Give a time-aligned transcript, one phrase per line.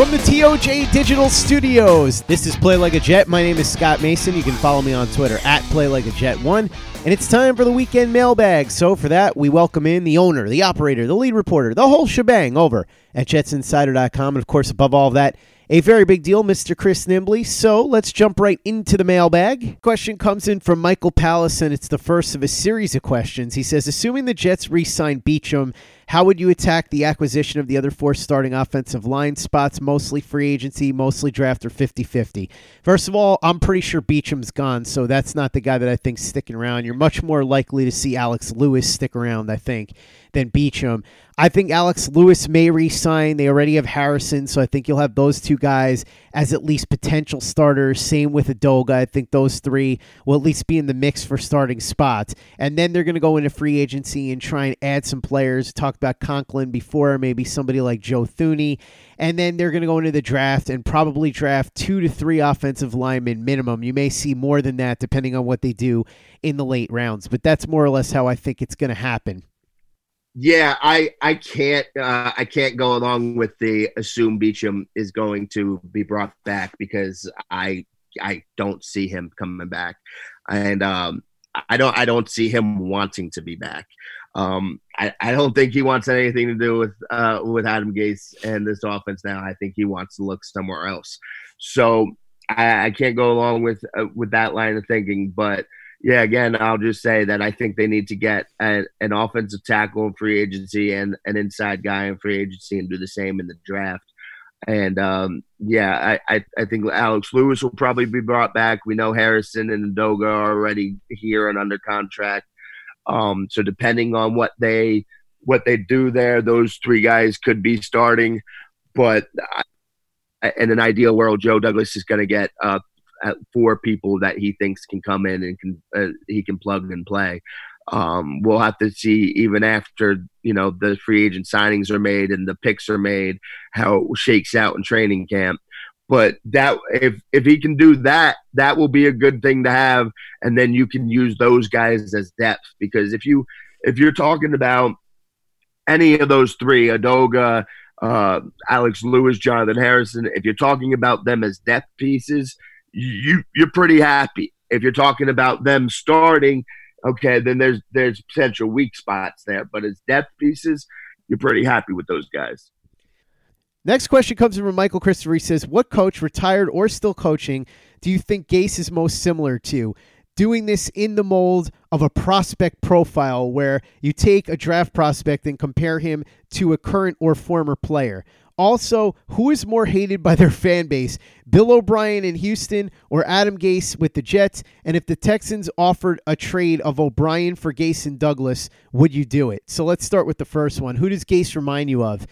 [0.00, 3.28] From the TOJ Digital Studios, this is Play Like a Jet.
[3.28, 4.34] My name is Scott Mason.
[4.34, 6.70] You can follow me on Twitter at Play Like a Jet One,
[7.04, 8.70] and it's time for the weekend mailbag.
[8.70, 12.06] So for that, we welcome in the owner, the operator, the lead reporter, the whole
[12.06, 15.36] shebang over at JetsInsider.com, and of course, above all that,
[15.68, 16.74] a very big deal, Mr.
[16.74, 17.46] Chris Nimbley.
[17.46, 19.82] So let's jump right into the mailbag.
[19.82, 23.54] Question comes in from Michael Pallas, and it's the first of a series of questions.
[23.54, 25.74] He says, assuming the Jets re-sign Beachum,
[26.10, 30.20] how would you attack the acquisition of the other four starting offensive line spots, mostly
[30.20, 32.50] free agency, mostly draft, or 50 50?
[32.82, 35.94] First of all, I'm pretty sure Beachum's gone, so that's not the guy that I
[35.94, 36.84] think's sticking around.
[36.84, 39.92] You're much more likely to see Alex Lewis stick around, I think,
[40.32, 41.04] than Beachum.
[41.38, 43.38] I think Alex Lewis may re-sign.
[43.38, 46.04] They already have Harrison, so I think you'll have those two guys
[46.34, 47.98] as at least potential starters.
[47.98, 48.90] Same with Edoga.
[48.90, 52.34] I think those three will at least be in the mix for starting spots.
[52.58, 55.72] And then they're going to go into free agency and try and add some players.
[55.72, 58.78] Talk about Conklin before, maybe somebody like Joe Thuney.
[59.18, 62.40] And then they're going to go into the draft and probably draft two to three
[62.40, 63.82] offensive linemen minimum.
[63.82, 66.04] You may see more than that depending on what they do
[66.42, 68.94] in the late rounds, but that's more or less how I think it's going to
[68.94, 69.44] happen.
[70.34, 75.48] Yeah, I I can't uh, I can't go along with the assume Beachum is going
[75.48, 77.84] to be brought back because I
[78.20, 79.96] I don't see him coming back,
[80.48, 81.24] and um,
[81.68, 83.86] I don't I don't see him wanting to be back.
[84.34, 88.34] Um, I, I don't think he wants anything to do with uh, with Adam Gase
[88.44, 89.40] and this offense now.
[89.40, 91.18] I think he wants to look somewhere else.
[91.58, 92.12] So
[92.48, 95.66] I, I can't go along with uh, with that line of thinking, but
[96.02, 99.62] yeah, again, I'll just say that I think they need to get a, an offensive
[99.64, 103.38] tackle in free agency and an inside guy in free agency and do the same
[103.38, 104.04] in the draft.
[104.66, 108.80] And um, yeah, I, I, I, think Alex Lewis will probably be brought back.
[108.84, 112.46] We know Harrison and Doga are already here and under contract.
[113.06, 115.06] Um, so depending on what they
[115.42, 118.42] what they do there, those three guys could be starting.
[118.94, 119.28] But
[120.56, 122.80] in an ideal world, Joe Douglas is going to get uh,
[123.52, 127.06] four people that he thinks can come in and can uh, he can plug and
[127.06, 127.42] play.
[127.92, 132.30] Um, we'll have to see even after you know the free agent signings are made
[132.30, 133.38] and the picks are made
[133.72, 135.60] how it shakes out in training camp.
[136.10, 139.70] But that if if he can do that, that will be a good thing to
[139.70, 140.10] have,
[140.42, 143.46] and then you can use those guys as depth because if you
[143.82, 144.96] if you're talking about
[145.88, 147.64] any of those three, Edoga,
[148.02, 152.56] uh, Alex Lewis, Jonathan Harrison, if you're talking about them as depth pieces,
[152.90, 154.52] you you're pretty happy.
[154.68, 156.64] If you're talking about them starting,
[157.06, 159.64] okay, then there's there's potential weak spots there.
[159.64, 160.88] But as depth pieces,
[161.28, 162.72] you're pretty happy with those guys.
[163.82, 165.32] Next question comes from Michael Christopher.
[165.32, 167.66] He says, What coach, retired or still coaching,
[168.02, 169.94] do you think Gase is most similar to?
[170.36, 175.46] Doing this in the mold of a prospect profile where you take a draft prospect
[175.46, 178.24] and compare him to a current or former player.
[178.58, 181.18] Also, who is more hated by their fan base,
[181.48, 184.62] Bill O'Brien in Houston or Adam Gase with the Jets?
[184.84, 189.24] And if the Texans offered a trade of O'Brien for Gase and Douglas, would you
[189.24, 189.62] do it?
[189.66, 190.96] So let's start with the first one.
[190.96, 192.26] Who does Gase remind you of?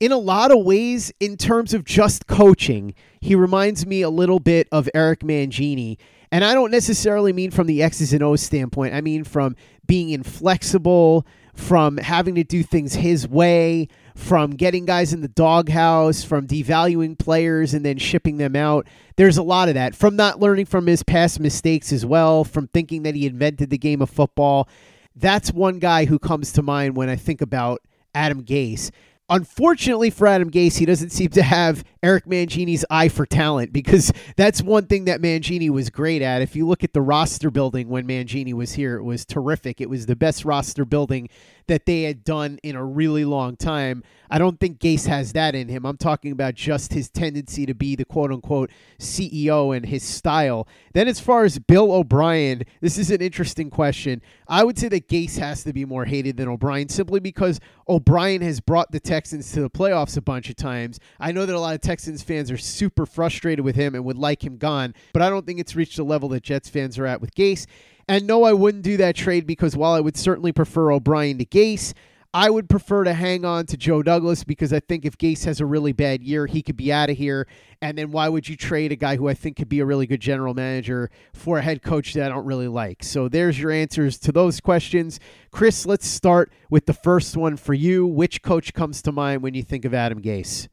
[0.00, 4.38] In a lot of ways, in terms of just coaching, he reminds me a little
[4.38, 5.98] bit of Eric Mangini.
[6.30, 8.94] And I don't necessarily mean from the X's and O's standpoint.
[8.94, 9.56] I mean from
[9.86, 16.22] being inflexible, from having to do things his way, from getting guys in the doghouse,
[16.22, 18.86] from devaluing players and then shipping them out.
[19.16, 19.94] There's a lot of that.
[19.94, 23.78] From not learning from his past mistakes as well, from thinking that he invented the
[23.78, 24.68] game of football.
[25.16, 27.80] That's one guy who comes to mind when I think about
[28.14, 28.90] Adam Gase.
[29.30, 34.10] Unfortunately for Adam Gase, he doesn't seem to have Eric Mangini's eye for talent because
[34.36, 36.40] that's one thing that Mangini was great at.
[36.40, 39.82] If you look at the roster building when Mangini was here, it was terrific.
[39.82, 41.28] It was the best roster building
[41.68, 44.02] that they had done in a really long time.
[44.30, 45.86] I don't think Gase has that in him.
[45.86, 50.68] I'm talking about just his tendency to be the quote unquote CEO and his style.
[50.92, 54.20] Then, as far as Bill O'Brien, this is an interesting question.
[54.46, 58.42] I would say that Gase has to be more hated than O'Brien simply because O'Brien
[58.42, 61.00] has brought the Texans to the playoffs a bunch of times.
[61.18, 64.18] I know that a lot of Texans fans are super frustrated with him and would
[64.18, 67.06] like him gone, but I don't think it's reached the level that Jets fans are
[67.06, 67.66] at with Gase.
[68.08, 71.44] And no, I wouldn't do that trade because while I would certainly prefer O'Brien to
[71.44, 71.92] Gase,
[72.32, 75.60] I would prefer to hang on to Joe Douglas because I think if Gase has
[75.60, 77.46] a really bad year, he could be out of here.
[77.80, 80.06] And then why would you trade a guy who I think could be a really
[80.06, 83.02] good general manager for a head coach that I don't really like?
[83.02, 85.20] So there's your answers to those questions.
[85.50, 88.06] Chris, let's start with the first one for you.
[88.06, 90.68] Which coach comes to mind when you think of Adam Gase?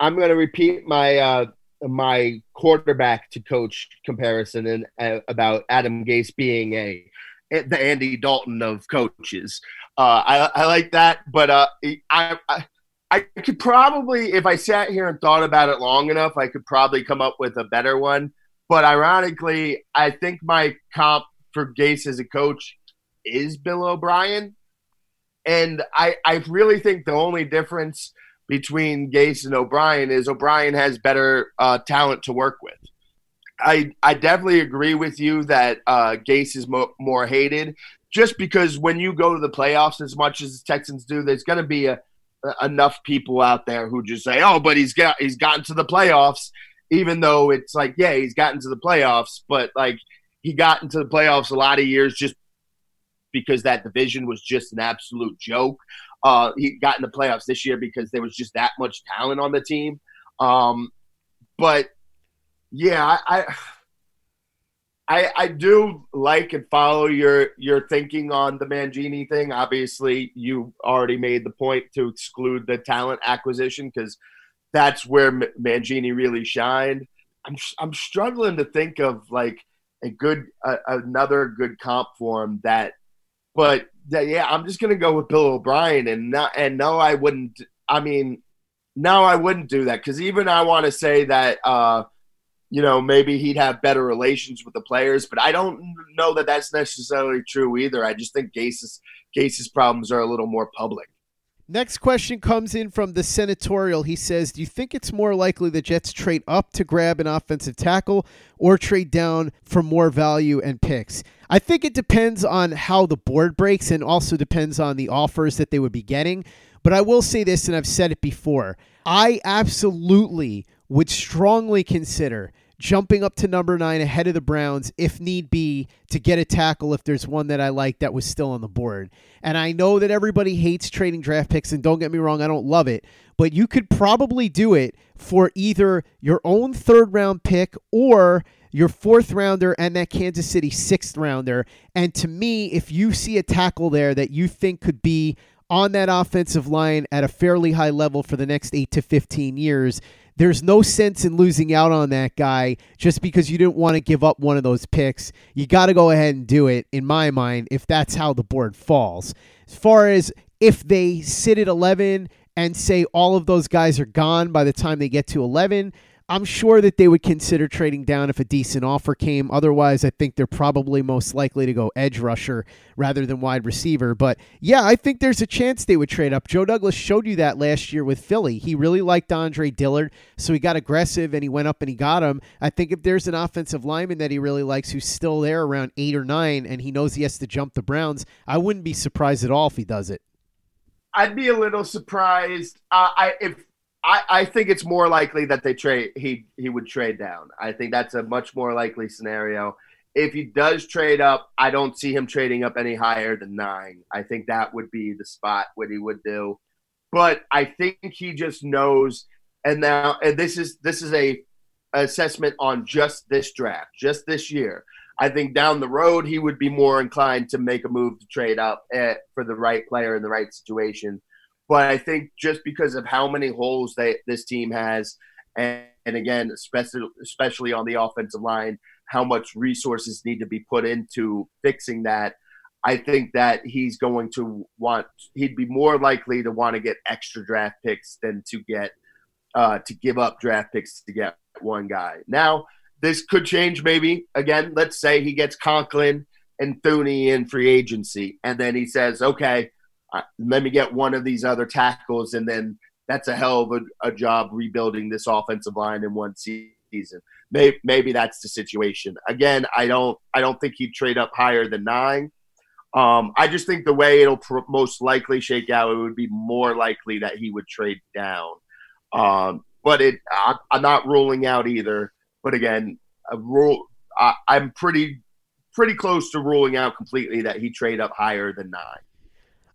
[0.00, 1.46] I'm going to repeat my uh,
[1.88, 7.04] my quarterback to coach comparison and uh, about Adam Gase being a
[7.50, 9.60] the Andy Dalton of coaches.
[9.96, 11.68] Uh, I, I like that, but uh,
[12.10, 12.66] I, I
[13.10, 16.66] I could probably, if I sat here and thought about it long enough, I could
[16.66, 18.32] probably come up with a better one.
[18.68, 22.76] But ironically, I think my comp for Gase as a coach
[23.24, 24.56] is Bill O'Brien.
[25.46, 28.12] And I, I really think the only difference
[28.48, 32.74] between Gase and O'Brien is O'Brien has better uh, talent to work with.
[33.60, 37.76] I I definitely agree with you that uh, Gase is mo- more hated,
[38.12, 41.44] just because when you go to the playoffs as much as the Texans do, there's
[41.44, 42.00] going to be a,
[42.44, 45.74] a, enough people out there who just say, "Oh, but he's got he's gotten to
[45.74, 46.50] the playoffs,"
[46.90, 49.98] even though it's like, yeah, he's gotten to the playoffs, but like
[50.42, 52.34] he got into the playoffs a lot of years just
[53.32, 55.78] because that division was just an absolute joke.
[56.24, 59.38] Uh, he got in the playoffs this year because there was just that much talent
[59.38, 60.00] on the team.
[60.40, 60.88] Um,
[61.58, 61.90] but
[62.72, 63.44] yeah, I,
[65.06, 69.52] I, I do like and follow your your thinking on the Mangini thing.
[69.52, 74.16] Obviously, you already made the point to exclude the talent acquisition because
[74.72, 77.06] that's where Mangini really shined.
[77.46, 79.58] I'm I'm struggling to think of like
[80.02, 82.94] a good uh, another good comp for him that,
[83.54, 87.60] but yeah, I'm just gonna go with Bill O'Brien, and not, and no, I wouldn't.
[87.88, 88.42] I mean,
[88.96, 92.04] no, I wouldn't do that because even I want to say that, uh,
[92.70, 95.80] you know, maybe he'd have better relations with the players, but I don't
[96.16, 98.04] know that that's necessarily true either.
[98.04, 99.00] I just think Gase's
[99.34, 101.08] Gase's problems are a little more public.
[101.66, 104.02] Next question comes in from the senatorial.
[104.02, 107.26] He says, Do you think it's more likely the Jets trade up to grab an
[107.26, 108.26] offensive tackle
[108.58, 111.24] or trade down for more value and picks?
[111.48, 115.56] I think it depends on how the board breaks and also depends on the offers
[115.56, 116.44] that they would be getting.
[116.82, 122.52] But I will say this, and I've said it before I absolutely would strongly consider
[122.78, 126.44] jumping up to number nine ahead of the Browns if need be to get a
[126.44, 129.10] tackle if there's one that I like that was still on the board.
[129.42, 132.46] And I know that everybody hates trading draft picks, and don't get me wrong, I
[132.46, 133.04] don't love it,
[133.36, 138.88] but you could probably do it for either your own third round pick or your
[138.88, 141.64] fourth rounder and that Kansas City sixth rounder.
[141.94, 145.36] And to me, if you see a tackle there that you think could be
[145.70, 149.56] on that offensive line at a fairly high level for the next eight to 15
[149.56, 150.00] years,
[150.36, 154.00] there's no sense in losing out on that guy just because you didn't want to
[154.00, 155.32] give up one of those picks.
[155.54, 158.44] You got to go ahead and do it, in my mind, if that's how the
[158.44, 159.34] board falls.
[159.68, 164.06] As far as if they sit at 11 and say all of those guys are
[164.06, 165.92] gone by the time they get to 11,
[166.26, 169.50] I'm sure that they would consider trading down if a decent offer came.
[169.50, 172.64] Otherwise, I think they're probably most likely to go edge rusher
[172.96, 174.14] rather than wide receiver.
[174.14, 176.48] But yeah, I think there's a chance they would trade up.
[176.48, 178.56] Joe Douglas showed you that last year with Philly.
[178.56, 181.94] He really liked Andre Dillard, so he got aggressive and he went up and he
[181.94, 182.40] got him.
[182.58, 185.92] I think if there's an offensive lineman that he really likes who's still there around
[185.98, 188.94] eight or nine and he knows he has to jump the Browns, I wouldn't be
[188.94, 190.22] surprised at all if he does it.
[191.12, 192.80] I'd be a little surprised.
[192.90, 193.62] Uh, I if
[194.04, 197.48] I, I think it's more likely that they trade he he would trade down.
[197.60, 199.76] I think that's a much more likely scenario.
[200.14, 204.02] If he does trade up, I don't see him trading up any higher than nine.
[204.12, 206.60] I think that would be the spot what he would do.
[207.10, 209.26] But I think he just knows
[209.64, 211.42] and now and this is this is a
[211.94, 214.84] assessment on just this draft, just this year.
[215.18, 218.26] I think down the road he would be more inclined to make a move to
[218.26, 221.22] trade up at, for the right player in the right situation
[221.68, 225.16] but I think just because of how many holes that this team has,
[225.56, 230.60] and, and again, especially especially on the offensive line, how much resources need to be
[230.60, 232.34] put into fixing that.
[232.86, 235.06] I think that he's going to want.
[235.34, 238.92] He'd be more likely to want to get extra draft picks than to get
[239.54, 242.16] uh, to give up draft picks to get one guy.
[242.26, 242.66] Now,
[243.00, 243.82] this could change.
[243.82, 244.72] Maybe again.
[244.76, 246.26] Let's say he gets Conklin
[246.58, 249.70] and Thuney in free agency, and then he says, "Okay,
[250.38, 252.78] let me get one of these other tackles, and then
[253.08, 257.20] that's a hell of a, a job rebuilding this offensive line in one season.
[257.50, 259.16] Maybe, maybe that's the situation.
[259.28, 262.30] Again, I don't I don't think he'd trade up higher than nine.
[262.94, 266.28] Um, I just think the way it'll pr- most likely shake out, it would be
[266.30, 268.50] more likely that he would trade down.
[269.12, 272.12] Um, but it, I, am not ruling out either.
[272.44, 272.98] But again,
[273.30, 275.22] a rule, I, I'm pretty
[275.74, 279.02] pretty close to ruling out completely that he trade up higher than nine.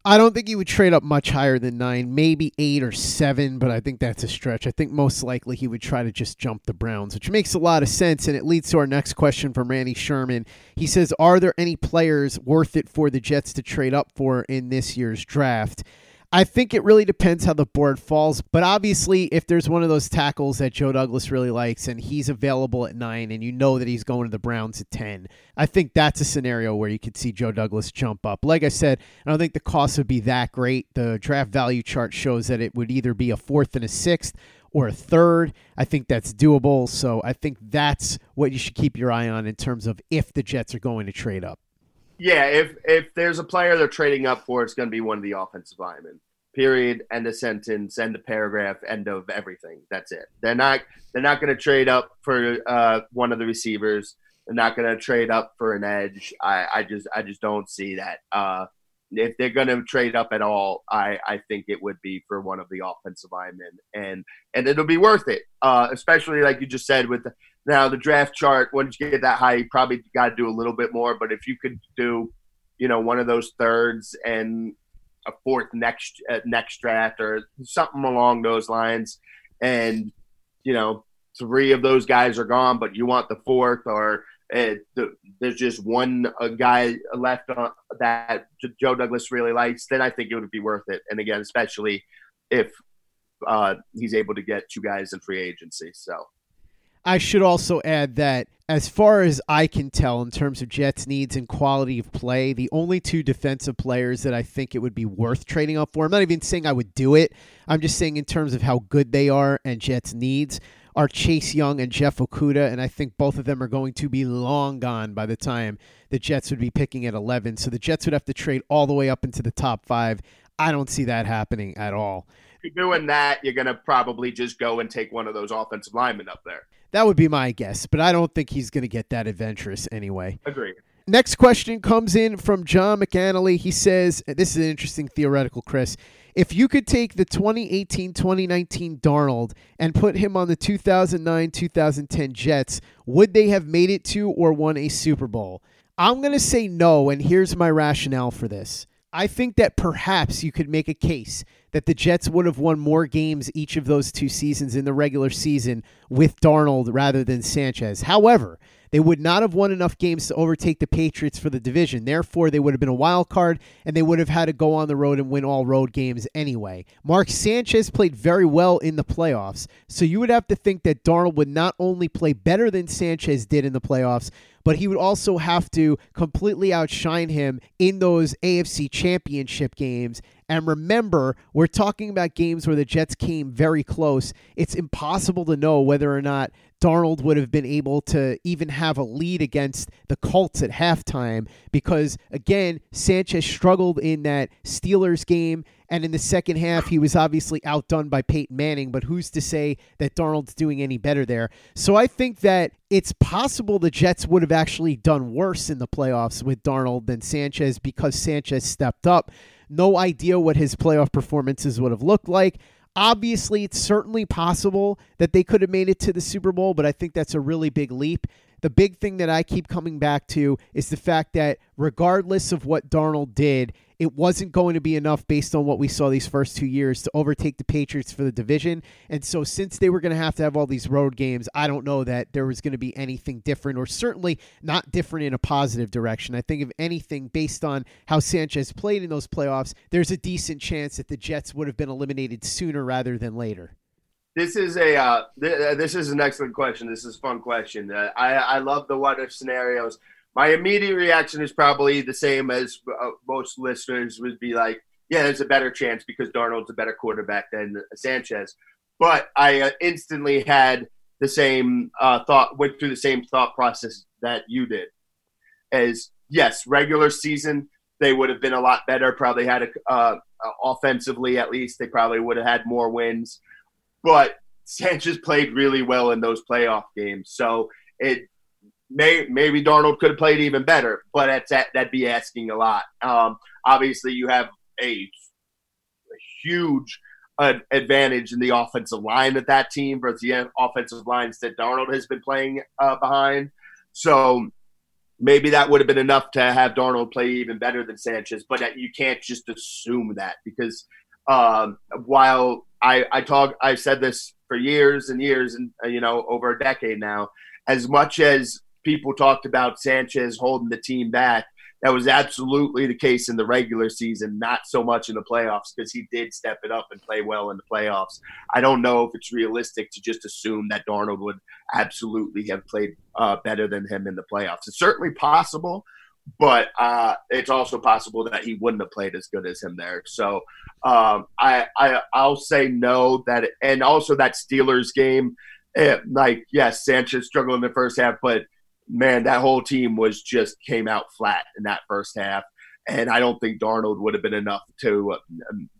[0.09, 3.59] I don't think he would trade up much higher than nine, maybe eight or seven,
[3.59, 4.65] but I think that's a stretch.
[4.65, 7.59] I think most likely he would try to just jump the Browns, which makes a
[7.59, 8.27] lot of sense.
[8.27, 10.47] And it leads to our next question from Randy Sherman.
[10.75, 14.45] He says, Are there any players worth it for the Jets to trade up for
[14.49, 15.83] in this year's draft?
[16.31, 18.41] I think it really depends how the board falls.
[18.41, 22.29] But obviously, if there's one of those tackles that Joe Douglas really likes and he's
[22.29, 25.65] available at nine and you know that he's going to the Browns at 10, I
[25.65, 28.45] think that's a scenario where you could see Joe Douglas jump up.
[28.45, 30.85] Like I said, I don't think the cost would be that great.
[30.93, 34.35] The draft value chart shows that it would either be a fourth and a sixth
[34.71, 35.51] or a third.
[35.77, 36.87] I think that's doable.
[36.87, 40.31] So I think that's what you should keep your eye on in terms of if
[40.31, 41.59] the Jets are going to trade up.
[42.19, 45.17] Yeah, if if there's a player they're trading up for, it's going to be one
[45.17, 46.19] of the offensive linemen.
[46.53, 47.03] Period.
[47.11, 47.97] End of sentence.
[47.97, 48.77] End of paragraph.
[48.87, 49.81] End of everything.
[49.89, 50.25] That's it.
[50.41, 50.81] They're not
[51.13, 54.15] they're not going to trade up for uh, one of the receivers.
[54.45, 56.33] They're not going to trade up for an edge.
[56.41, 58.19] I, I just I just don't see that.
[58.31, 58.65] Uh,
[59.11, 62.41] if they're going to trade up at all, I, I think it would be for
[62.41, 64.23] one of the offensive linemen, and
[64.53, 65.43] and it'll be worth it.
[65.61, 67.33] Uh, especially like you just said with the,
[67.65, 68.69] now the draft chart.
[68.73, 71.17] Once you get that high, you probably got to do a little bit more.
[71.17, 72.31] But if you could do,
[72.77, 74.73] you know, one of those thirds and
[75.27, 79.19] a fourth next uh, next draft or something along those lines,
[79.61, 80.11] and
[80.63, 81.05] you know,
[81.37, 84.25] three of those guys are gone, but you want the fourth or.
[84.51, 86.25] Uh, the, there's just one
[86.57, 88.47] guy left on, that
[88.81, 91.03] Joe Douglas really likes, then I think it would be worth it.
[91.11, 92.03] And again, especially
[92.49, 92.71] if
[93.45, 95.91] uh, he's able to get two guys in free agency.
[95.93, 96.25] So
[97.05, 101.07] I should also add that as far as I can tell, in terms of Jets'
[101.07, 104.93] needs and quality of play, the only two defensive players that I think it would
[104.93, 107.33] be worth trading up for, I'm not even saying I would do it.
[107.67, 110.59] I'm just saying in terms of how good they are and Jets' needs
[110.95, 112.71] are Chase Young and Jeff Okudah.
[112.71, 115.79] and I think both of them are going to be long gone by the time
[116.09, 117.57] the Jets would be picking at 11.
[117.57, 120.21] So the Jets would have to trade all the way up into the top five.
[120.59, 122.27] I don't see that happening at all.
[122.61, 125.49] If you're doing that, you're going to probably just go and take one of those
[125.51, 126.67] offensive linemen up there.
[126.91, 129.87] That would be my guess, but I don't think he's going to get that adventurous
[129.91, 130.39] anyway.
[130.45, 130.73] Agree.
[131.07, 133.57] Next question comes in from John McAnally.
[133.57, 135.97] He says, This is an interesting theoretical, Chris.
[136.35, 142.33] If you could take the 2018 2019 Darnold and put him on the 2009 2010
[142.33, 145.63] Jets, would they have made it to or won a Super Bowl?
[145.97, 148.85] I'm going to say no, and here's my rationale for this.
[149.11, 152.79] I think that perhaps you could make a case that the Jets would have won
[152.79, 157.41] more games each of those two seasons in the regular season with Darnold rather than
[157.41, 158.03] Sanchez.
[158.03, 158.59] However,
[158.91, 162.05] they would not have won enough games to overtake the Patriots for the division.
[162.05, 164.73] Therefore, they would have been a wild card and they would have had to go
[164.73, 166.85] on the road and win all road games anyway.
[167.03, 171.03] Mark Sanchez played very well in the playoffs, so you would have to think that
[171.03, 174.31] Darnold would not only play better than Sanchez did in the playoffs,
[174.63, 180.21] but he would also have to completely outshine him in those AFC championship games.
[180.47, 184.33] And remember, we're talking about games where the Jets came very close.
[184.55, 186.51] It's impossible to know whether or not
[186.81, 191.47] Darnold would have been able to even have a lead against the Colts at halftime
[191.71, 195.65] because, again, Sanchez struggled in that Steelers game.
[195.89, 199.41] And in the second half, he was obviously outdone by Peyton Manning, but who's to
[199.41, 201.49] say that Darnold's doing any better there?
[201.75, 205.87] So I think that it's possible the Jets would have actually done worse in the
[205.87, 209.31] playoffs with Darnold than Sanchez because Sanchez stepped up.
[209.67, 212.59] No idea what his playoff performances would have looked like.
[212.95, 216.85] Obviously, it's certainly possible that they could have made it to the Super Bowl, but
[216.85, 218.27] I think that's a really big leap.
[218.61, 222.65] The big thing that I keep coming back to is the fact that regardless of
[222.65, 226.25] what Darnold did, it wasn't going to be enough based on what we saw these
[226.25, 228.81] first two years to overtake the Patriots for the division.
[229.09, 231.67] And so, since they were going to have to have all these road games, I
[231.67, 235.33] don't know that there was going to be anything different, or certainly not different in
[235.33, 236.33] a positive direction.
[236.33, 240.61] I think, if anything, based on how Sanchez played in those playoffs, there's a decent
[240.61, 243.75] chance that the Jets would have been eliminated sooner rather than later.
[244.35, 246.89] This is a uh, th- this is an excellent question.
[246.89, 247.91] This is a fun question.
[247.91, 249.99] Uh, I I love the what if scenarios
[250.39, 255.23] my immediate reaction is probably the same as uh, most listeners would be like, yeah,
[255.23, 258.55] there's a better chance because Darnold's a better quarterback than Sanchez.
[258.99, 260.87] But I uh, instantly had
[261.19, 264.87] the same uh, thought, went through the same thought process that you did.
[265.73, 267.67] As yes, regular season
[267.99, 269.11] they would have been a lot better.
[269.11, 270.15] Probably had a uh,
[270.63, 273.41] offensively at least they probably would have had more wins.
[274.03, 277.69] But Sanchez played really well in those playoff games, so
[277.99, 278.29] it
[278.89, 282.55] may, maybe Darnold could have played even better, but that's that, that'd be asking a
[282.55, 282.83] lot.
[283.01, 284.49] Um, obviously, you have
[284.81, 286.99] a, a huge
[287.37, 291.93] uh, advantage in the offensive line of that team versus the offensive lines that Darnold
[291.93, 293.51] has been playing uh, behind.
[293.93, 294.49] So
[295.19, 298.77] maybe that would have been enough to have Darnold play even better than Sanchez, but
[298.77, 300.85] you can't just assume that because
[301.29, 306.25] um, while I, I talk, I've said this for years and years and, you know,
[306.27, 307.29] over a decade now,
[307.67, 311.45] as much as people talked about Sanchez holding the team back.
[311.83, 315.73] That was absolutely the case in the regular season, not so much in the playoffs
[315.75, 318.19] because he did step it up and play well in the playoffs.
[318.53, 321.37] I don't know if it's realistic to just assume that Darnold would
[321.73, 324.67] absolutely have played uh, better than him in the playoffs.
[324.67, 325.85] It's certainly possible,
[326.39, 330.01] but uh, it's also possible that he wouldn't have played as good as him there.
[330.07, 330.41] So
[330.83, 335.35] um, I, I I'll say no that, and also that Steelers game,
[335.75, 338.41] it, like yes, Sanchez struggled in the first half, but
[338.89, 342.43] man, that whole team was just came out flat in that first half.
[342.87, 345.17] And I don't think Darnold would have been enough to uh,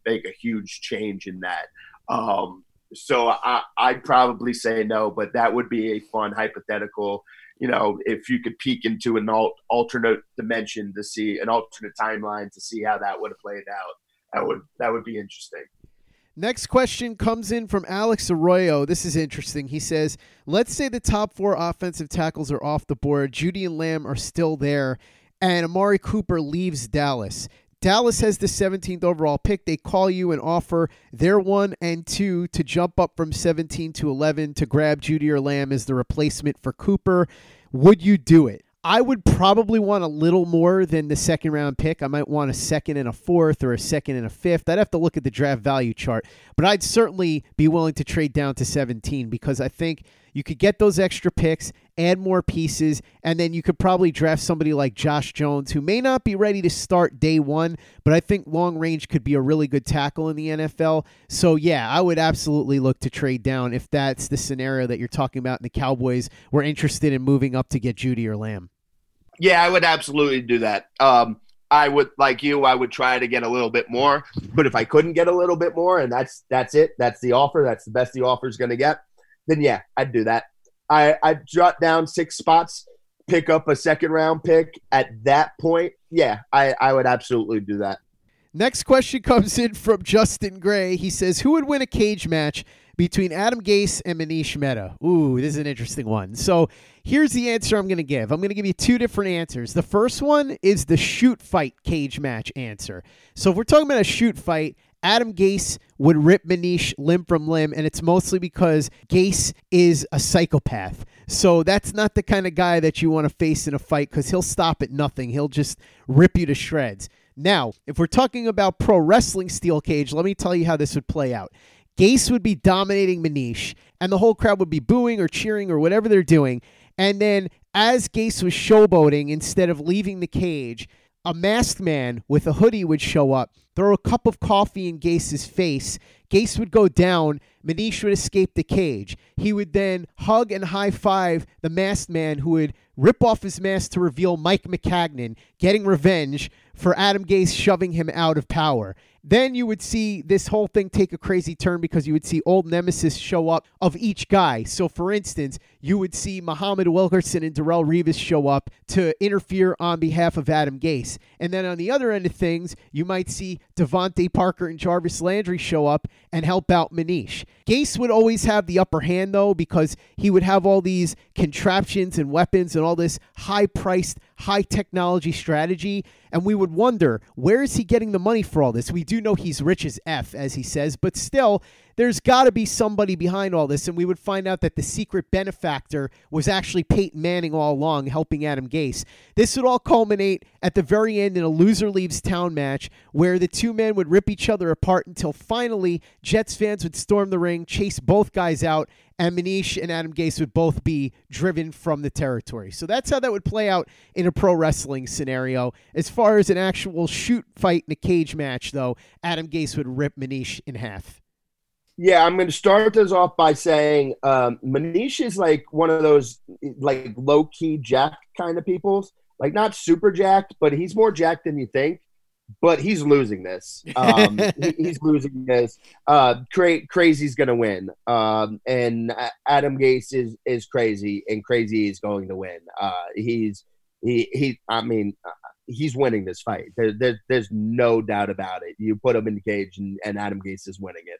[0.05, 1.67] make a huge change in that.
[2.07, 7.23] Um, so I, I'd probably say no, but that would be a fun hypothetical.
[7.59, 11.93] You know, if you could peek into an alt, alternate dimension to see an alternate
[11.99, 13.95] timeline to see how that would have played out,
[14.33, 15.63] that would that would be interesting.
[16.39, 18.85] Next question comes in from Alex Arroyo.
[18.85, 19.67] This is interesting.
[19.67, 23.33] He says, Let's say the top four offensive tackles are off the board.
[23.33, 24.97] Jeudy and Lamb are still there,
[25.41, 27.49] and Amari Cooper leaves Dallas.
[27.81, 29.65] Dallas has the 17th overall pick.
[29.65, 34.09] They call you and offer their one and two to jump up from 17 to
[34.09, 37.27] 11 to grab Jeudy or Lamb as the replacement for Cooper.
[37.73, 38.63] Would you do it?
[38.83, 42.01] I would probably want a little more than the second round pick.
[42.01, 44.69] I might want a second and a fourth or a second and a fifth.
[44.69, 48.05] I'd have to look at the draft value chart, but I'd certainly be willing to
[48.05, 50.03] trade down to 17 because I think
[50.39, 54.41] you could get those extra picks, add more pieces, and then you could probably draft
[54.41, 57.75] somebody like Josh Jones, who may not be ready to start day one,
[58.05, 61.05] but I think long range could be a really good tackle in the NFL.
[61.27, 65.09] So, yeah, I would absolutely look to trade down if that's the scenario that you're
[65.09, 68.69] talking about and the Cowboys were interested in moving up to get Jeudy or Lamb.
[69.37, 70.85] Yeah, I would absolutely do that.
[71.01, 72.63] Um, I would like you.
[72.63, 74.23] I would try to get a little bit more,
[74.55, 77.33] but if I couldn't get a little bit more, and that's that's it, that's the
[77.33, 77.61] offer.
[77.63, 79.01] That's the best the offer is going to get
[79.49, 80.45] then yeah, I'd do that.
[80.89, 82.87] I I'd jot down six spots,
[83.27, 85.93] pick up a second round pick at that point.
[86.11, 87.99] Yeah, I, I would absolutely do that.
[88.53, 90.95] Next question comes in from Justin Gray.
[90.95, 92.65] He says, Who would win a cage match
[92.97, 94.95] between Adam Gase and Manish Mehta?
[95.05, 96.33] Ooh, this is an interesting one.
[96.33, 96.67] So
[97.03, 98.31] here's the answer I'm going to give.
[98.31, 99.73] I'm going to give you two different answers.
[99.73, 103.03] The first one is the shoot fight cage match answer.
[103.35, 107.47] So if we're talking about a shoot fight, Adam Gase would rip Manish limb from
[107.47, 111.05] limb, and it's mostly because Gase is a psychopath.
[111.27, 114.09] So that's not the kind of guy that you want to face in a fight
[114.09, 115.29] because he'll stop at nothing.
[115.29, 117.07] He'll just rip you to shreds.
[117.35, 120.95] Now, if we're talking about pro wrestling steel cage, let me tell you how this
[120.95, 121.53] would play out.
[121.97, 125.79] Gase would be dominating Manish, and the whole crowd would be booing or cheering or
[125.79, 126.61] whatever they're doing.
[126.97, 130.87] And then as Gase was showboating, instead of leaving the cage,
[131.25, 134.99] a masked man with a hoodie would show up, throw a cup of coffee in
[134.99, 135.99] Gase's face.
[136.29, 137.39] Gase would go down.
[137.65, 139.17] Manish would escape the cage.
[139.35, 143.59] He would then hug and high five the masked man who would rip off his
[143.59, 148.95] mask to reveal Mike Maccagnan getting revenge for Adam Gase shoving him out of power.
[149.23, 152.41] Then you would see this whole thing take a crazy turn because you would see
[152.45, 154.63] old nemesis show up of each guy.
[154.63, 159.75] So, for instance, you would see Muhammad Wilkerson and Darrelle Revis show up to interfere
[159.79, 161.17] on behalf of Adam Gase.
[161.39, 165.21] And then on the other end of things, you might see DeVante Parker and Jarvis
[165.21, 167.45] Landry show up and help out Manish.
[167.65, 172.17] Gase would always have the upper hand, though, because he would have all these contraptions
[172.17, 176.03] and weapons and all this high priced, high technology strategy.
[176.31, 178.91] And we would wonder, where is he getting the money for all this?
[178.91, 181.63] We do know he's rich as F, as he says, but still,
[181.95, 183.87] there's got to be somebody behind all this.
[183.87, 188.07] And we would find out that the secret benefactor was actually Peyton Manning all along,
[188.07, 189.03] helping Adam Gase.
[189.35, 193.39] This would all culminate at the very end in a loser leaves town match where
[193.39, 197.39] the two men would rip each other apart until finally Jets fans would storm the
[197.39, 202.01] ring, chase both guys out, and Manish and Adam Gase would both be driven from
[202.01, 202.71] the territory.
[202.71, 205.73] So that's how that would play out in a pro wrestling scenario.
[205.93, 209.87] As far as an actual shoot fight in a cage match, though, Adam Gase would
[209.87, 211.21] rip Manish in half.
[211.97, 216.01] Yeah, I'm going to start this off by saying um, Manish is like one of
[216.01, 216.39] those
[216.79, 219.11] like low key jacked kind of peoples.
[219.37, 221.99] Like not super jacked, but he's more jacked than you think.
[222.61, 223.83] But he's losing this.
[223.95, 225.77] Um, he, he's losing this.
[226.07, 229.13] Uh, cra- crazy's going to win, um, and
[229.47, 232.59] Adam Gase is is crazy, and crazy is going to win.
[232.79, 233.65] Uh, he's
[234.01, 234.59] he he.
[234.67, 235.31] I mean, uh,
[235.69, 236.71] he's winning this fight.
[236.75, 238.75] There, there, there's no doubt about it.
[238.77, 241.19] You put him in the cage, and, and Adam Gase is winning it.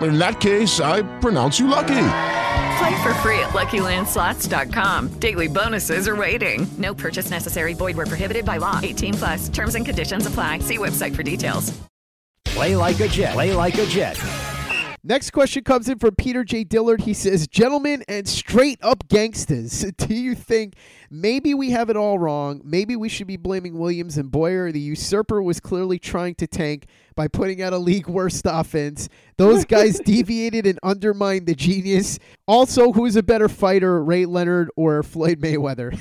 [0.00, 2.04] In that case, I pronounce you lucky.
[2.78, 5.18] Play for free at LuckyLandSlots.com.
[5.18, 6.68] Daily bonuses are waiting.
[6.78, 7.74] No purchase necessary.
[7.74, 8.78] Void where prohibited by law.
[8.82, 9.48] 18 plus.
[9.48, 10.60] Terms and conditions apply.
[10.60, 11.76] See website for details.
[12.44, 13.34] Play like a Jet.
[13.34, 14.16] Play like a Jet.
[15.04, 16.64] Next question comes in from Peter J.
[16.64, 17.02] Dillard.
[17.02, 20.74] He says, Gentlemen and straight up gangsters, do you think
[21.10, 22.60] maybe we have it all wrong?
[22.64, 24.70] Maybe we should be blaming Williams and Boyer.
[24.70, 26.86] The usurper was clearly trying to tank
[27.18, 29.08] by putting out a league worst offense.
[29.38, 32.20] Those guys deviated and undermined the genius.
[32.46, 35.98] Also, who's a better fighter, Ray Leonard or Floyd Mayweather?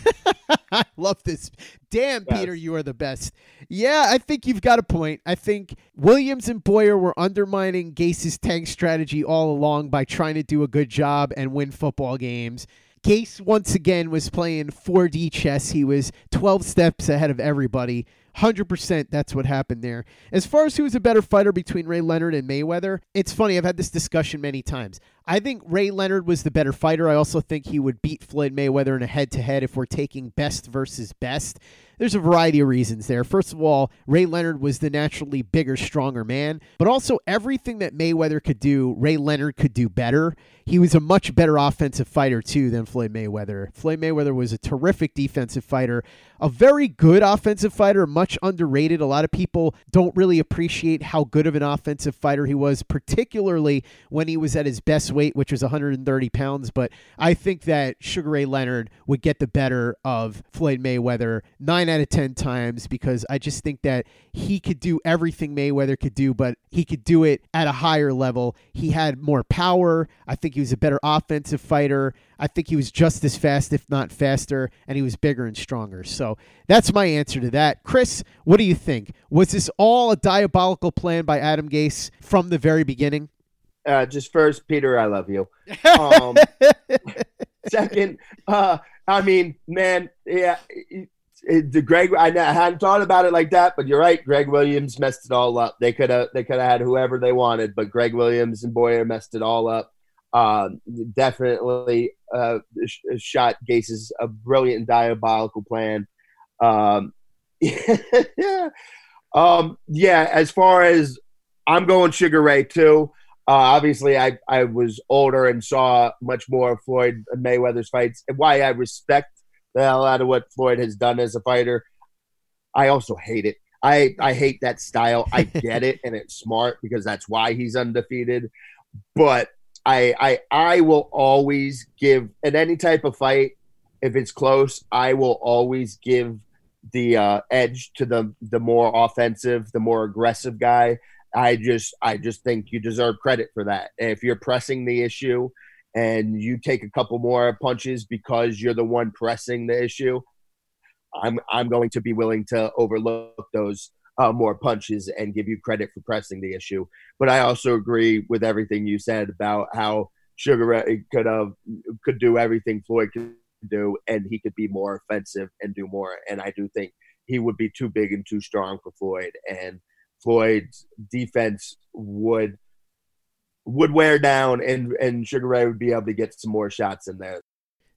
[0.71, 1.49] I love this.
[1.89, 2.39] Damn, Yes.
[2.39, 3.33] Peter, you are the best.
[3.67, 5.21] Yeah, I think you've got a point.
[5.25, 10.43] I think Williams and Boyer were undermining Gase's tank strategy all along by trying to
[10.43, 12.67] do a good job and win football games.
[13.03, 15.71] Gase once again was playing 4D chess.
[15.71, 18.05] He was 12 steps ahead of everybody.
[18.37, 20.05] 100% that's what happened there.
[20.31, 23.57] As far as who's a better fighter between Ray Leonard and Mayweather, it's funny.
[23.57, 24.99] I've had this discussion many times.
[25.29, 27.09] I think Ray Leonard was the better fighter.
[27.09, 29.85] I also think he would beat Floyd Mayweather in a head to head if we're
[29.85, 31.59] taking best versus best.
[31.97, 33.23] There's a variety of reasons there.
[33.23, 37.93] First of all, Ray Leonard was the naturally bigger, stronger man, but also everything that
[37.93, 40.35] Mayweather could do, Ray Leonard could do better.
[40.65, 43.73] He was a much better offensive fighter, too, than Floyd Mayweather.
[43.73, 46.03] Floyd Mayweather was a terrific defensive fighter,
[46.39, 49.01] a very good offensive fighter, much underrated.
[49.01, 52.83] A lot of people don't really appreciate how good of an offensive fighter he was,
[52.83, 56.71] particularly when he was at his best weight, which was 130 pounds.
[56.71, 61.89] But I think that Sugar Ray Leonard would get the better of Floyd Mayweather nine
[61.89, 66.15] out of 10 times because I just think that he could do everything Mayweather could
[66.15, 68.55] do, but he could do it at a higher level.
[68.73, 70.07] He had more power.
[70.27, 72.13] I think he was a better offensive fighter.
[72.39, 75.57] I think he was just as fast, if not faster, and he was bigger and
[75.57, 76.03] stronger.
[76.03, 77.83] So that's my answer to that.
[77.83, 79.11] Chris, what do you think?
[79.29, 83.29] Was this all a diabolical plan by Adam Gase from the very beginning?
[83.85, 85.47] Uh, just first, Peter, I love you.
[85.99, 86.35] Um,
[87.69, 91.09] second, uh, I mean, man, yeah, it,
[91.43, 92.13] it, the Greg.
[92.13, 94.23] I, I hadn't thought about it like that, but you're right.
[94.23, 95.77] Gregg Williams messed it all up.
[95.79, 99.05] They could have, they could have had whoever they wanted, but Gregg Williams and Boyer
[99.05, 99.93] messed it all up.
[100.33, 100.69] Uh,
[101.15, 106.07] definitely uh, sh- shot Gase's a brilliant and diabolical plan.
[106.61, 107.13] Um,
[107.61, 108.69] yeah.
[109.35, 111.19] Um, yeah, as far as
[111.67, 113.11] I'm going Sugar Ray too.
[113.47, 118.23] Uh, obviously, I, I was older and saw much more of Floyd Mayweather's fights.
[118.27, 119.29] And why I respect
[119.75, 121.85] the hell out of what Floyd has done as a fighter,
[122.73, 123.57] I also hate it.
[123.83, 125.27] I, I hate that style.
[125.31, 128.49] I get it, and it's smart because that's why he's undefeated.
[129.15, 129.49] But
[129.87, 133.51] I I I will always give in any type of fight,
[134.01, 136.37] if it's close, I will always give
[136.91, 140.99] the uh, edge to the the more offensive, the more aggressive guy.
[141.33, 143.91] I just I just think you deserve credit for that.
[143.97, 145.49] If you're pressing the issue
[145.95, 150.19] and you take a couple more punches because you're the one pressing the issue,
[151.15, 155.59] I'm I'm going to be willing to overlook those uh, more punches and give you
[155.63, 156.85] credit for pressing the issue.
[157.19, 161.53] But I also agree with everything you said about how Sugar Ray could have
[162.03, 163.33] could do everything Floyd could
[163.69, 166.17] do, and he could be more offensive and do more.
[166.29, 166.91] And I do think
[167.25, 169.79] he would be too big and too strong for Floyd, and
[170.23, 172.57] Floyd's defense would
[173.65, 177.07] would wear down, and and Sugar Ray would be able to get some more shots
[177.07, 177.41] in there.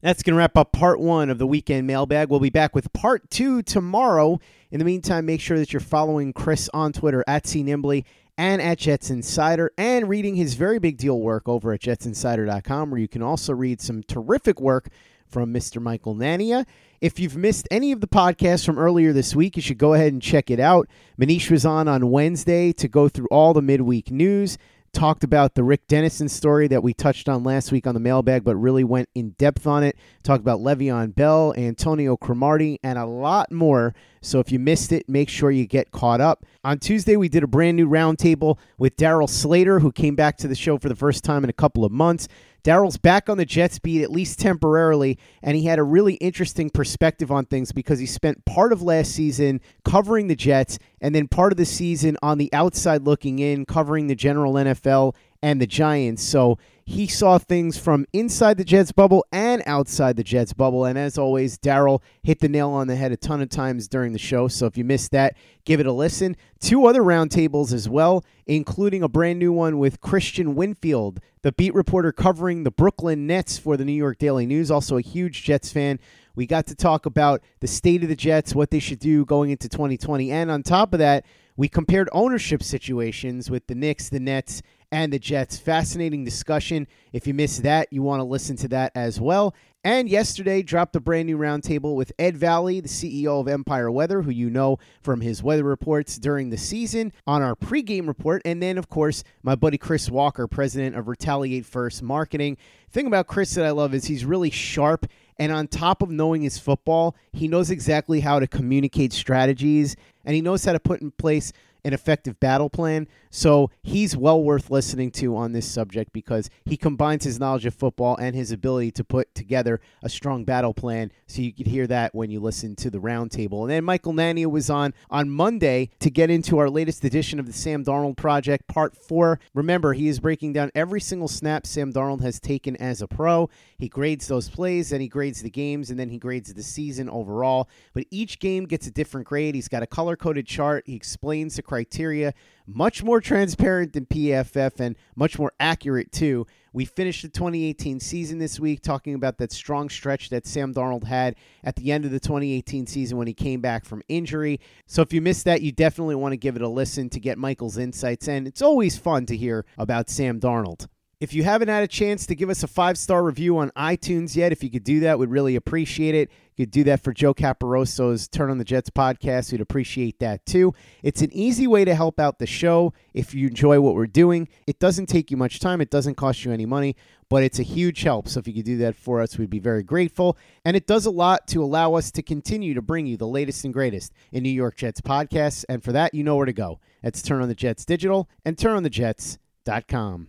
[0.03, 2.31] That's going to wrap up part one of the weekend mailbag.
[2.31, 4.41] We'll be back with part two tomorrow.
[4.71, 8.05] In the meantime, make sure that you're following Chris on Twitter at CNimbly
[8.39, 13.01] and at Jets Insider and reading his very big deal work over at jetsinsider.com, where
[13.01, 14.89] you can also read some terrific work
[15.27, 15.83] from Mr.
[15.83, 16.65] Michael Nania.
[17.03, 20.15] If you've missed any of the podcasts from earlier this week, you should go ahead
[20.15, 20.89] and check it out.
[21.21, 24.57] Manish was on on Wednesday to go through all the midweek news
[24.93, 28.45] talked about the Rick Dennison story that we touched on last week on the mailbag,
[28.45, 29.97] but really went in depth on it.
[30.23, 33.95] Talked about Le'Veon Bell, Antonio Cromartie, and a lot more.
[34.23, 36.45] So if you missed it, make sure you get caught up.
[36.65, 40.49] On Tuesday, we did a brand new roundtable with Darryl Slater, who came back to
[40.49, 42.29] the show for the first time in a couple of months.
[42.63, 46.71] Darryl's back on the Jets beat, at least temporarily, and he had a really interesting
[46.71, 51.29] perspective on things because he spent part of last season covering the Jets and then
[51.29, 55.67] part of the season on the outside looking in, covering the general NFL and the
[55.67, 56.23] Giants.
[56.23, 56.59] So
[56.91, 60.85] he saw things from inside the Jets bubble and outside the Jets bubble.
[60.85, 64.13] And as always, Darryl hit the nail on the head a ton of times during
[64.13, 64.49] the show.
[64.49, 66.37] So if you missed that, give it a listen.
[66.59, 71.75] Two other roundtables as well, including a brand new one with Christian Winfield, the beat
[71.75, 75.73] reporter covering the Brooklyn Nets for the New York Daily News, also a huge Jets
[75.73, 76.01] fan.
[76.35, 79.51] We got to talk about the state of the Jets, what they should do going
[79.51, 80.33] into 2020.
[80.33, 81.25] And on top of that,
[81.57, 85.59] we compared ownership situations with the Knicks, the Nets, and the Jets.
[85.59, 86.87] Fascinating discussion.
[87.13, 89.55] If you missed that, you want to listen to that as well.
[89.83, 94.21] And yesterday dropped a brand new roundtable with Ed Vallee, the CEO of Empire Weather,
[94.21, 98.43] who you know from his weather reports during the season on our pregame report.
[98.45, 102.59] And then, of course, my buddy Chris Walker, president of Retaliate First Marketing.
[102.91, 105.07] thing about Chris that I love is he's really sharp.
[105.39, 110.35] And on top of knowing his football, he knows exactly how to communicate strategies and
[110.35, 111.53] he knows how to put in place
[111.85, 113.07] an effective battle plan.
[113.31, 117.75] So he's well worth listening to on this subject because he combines his knowledge of
[117.75, 121.13] football and his ability to put together a strong battle plan.
[121.27, 123.63] So you could hear that when you listen to the roundtable.
[123.63, 127.47] And then Michael Nania was on on Monday to get into our latest edition of
[127.47, 129.39] the Sam Darnold Project, Part 4.
[129.55, 133.49] Remember, he is breaking down every single snap Sam Darnold has taken as a pro.
[133.81, 137.09] He grades those plays, then he grades the games, and then he grades the season
[137.09, 137.71] overall.
[137.95, 139.55] But each game gets a different grade.
[139.55, 140.85] He's got a color coded chart.
[140.87, 142.35] He explains the criteria,
[142.67, 146.47] much more transparent than PFF and much more accurate too.
[146.75, 151.05] We finished the 2018 season this week talking about that strong stretch that Sam Darnold
[151.05, 154.61] had at the end of the 2018 season when he came back from injury.
[154.87, 157.39] So if you missed that, you definitely want to give it a listen to get
[157.39, 158.29] Michael's insights.
[158.29, 160.87] And it's always fun to hear about Sam Darnold.
[161.21, 164.35] If you haven't had a chance to give us a five star review on iTunes
[164.35, 166.31] yet, if you could do that, we'd really appreciate it.
[166.57, 169.53] You could do that for Joe Caparoso's Turn on the Jets podcast.
[169.53, 170.73] We'd appreciate that too.
[171.03, 174.49] It's an easy way to help out the show if you enjoy what we're doing.
[174.67, 176.97] It doesn't take you much time, it doesn't cost you any money,
[177.29, 178.27] but it's a huge help.
[178.27, 180.39] So if you could do that for us, we'd be very grateful.
[180.65, 183.67] And it does a lot to allow us to continue to bring you the latest
[183.67, 185.67] and greatest in New York Jets podcasts.
[185.69, 186.81] And for that, you know where to go.
[187.03, 190.29] That's Turn on the Jets Digital and turnonthejets.com.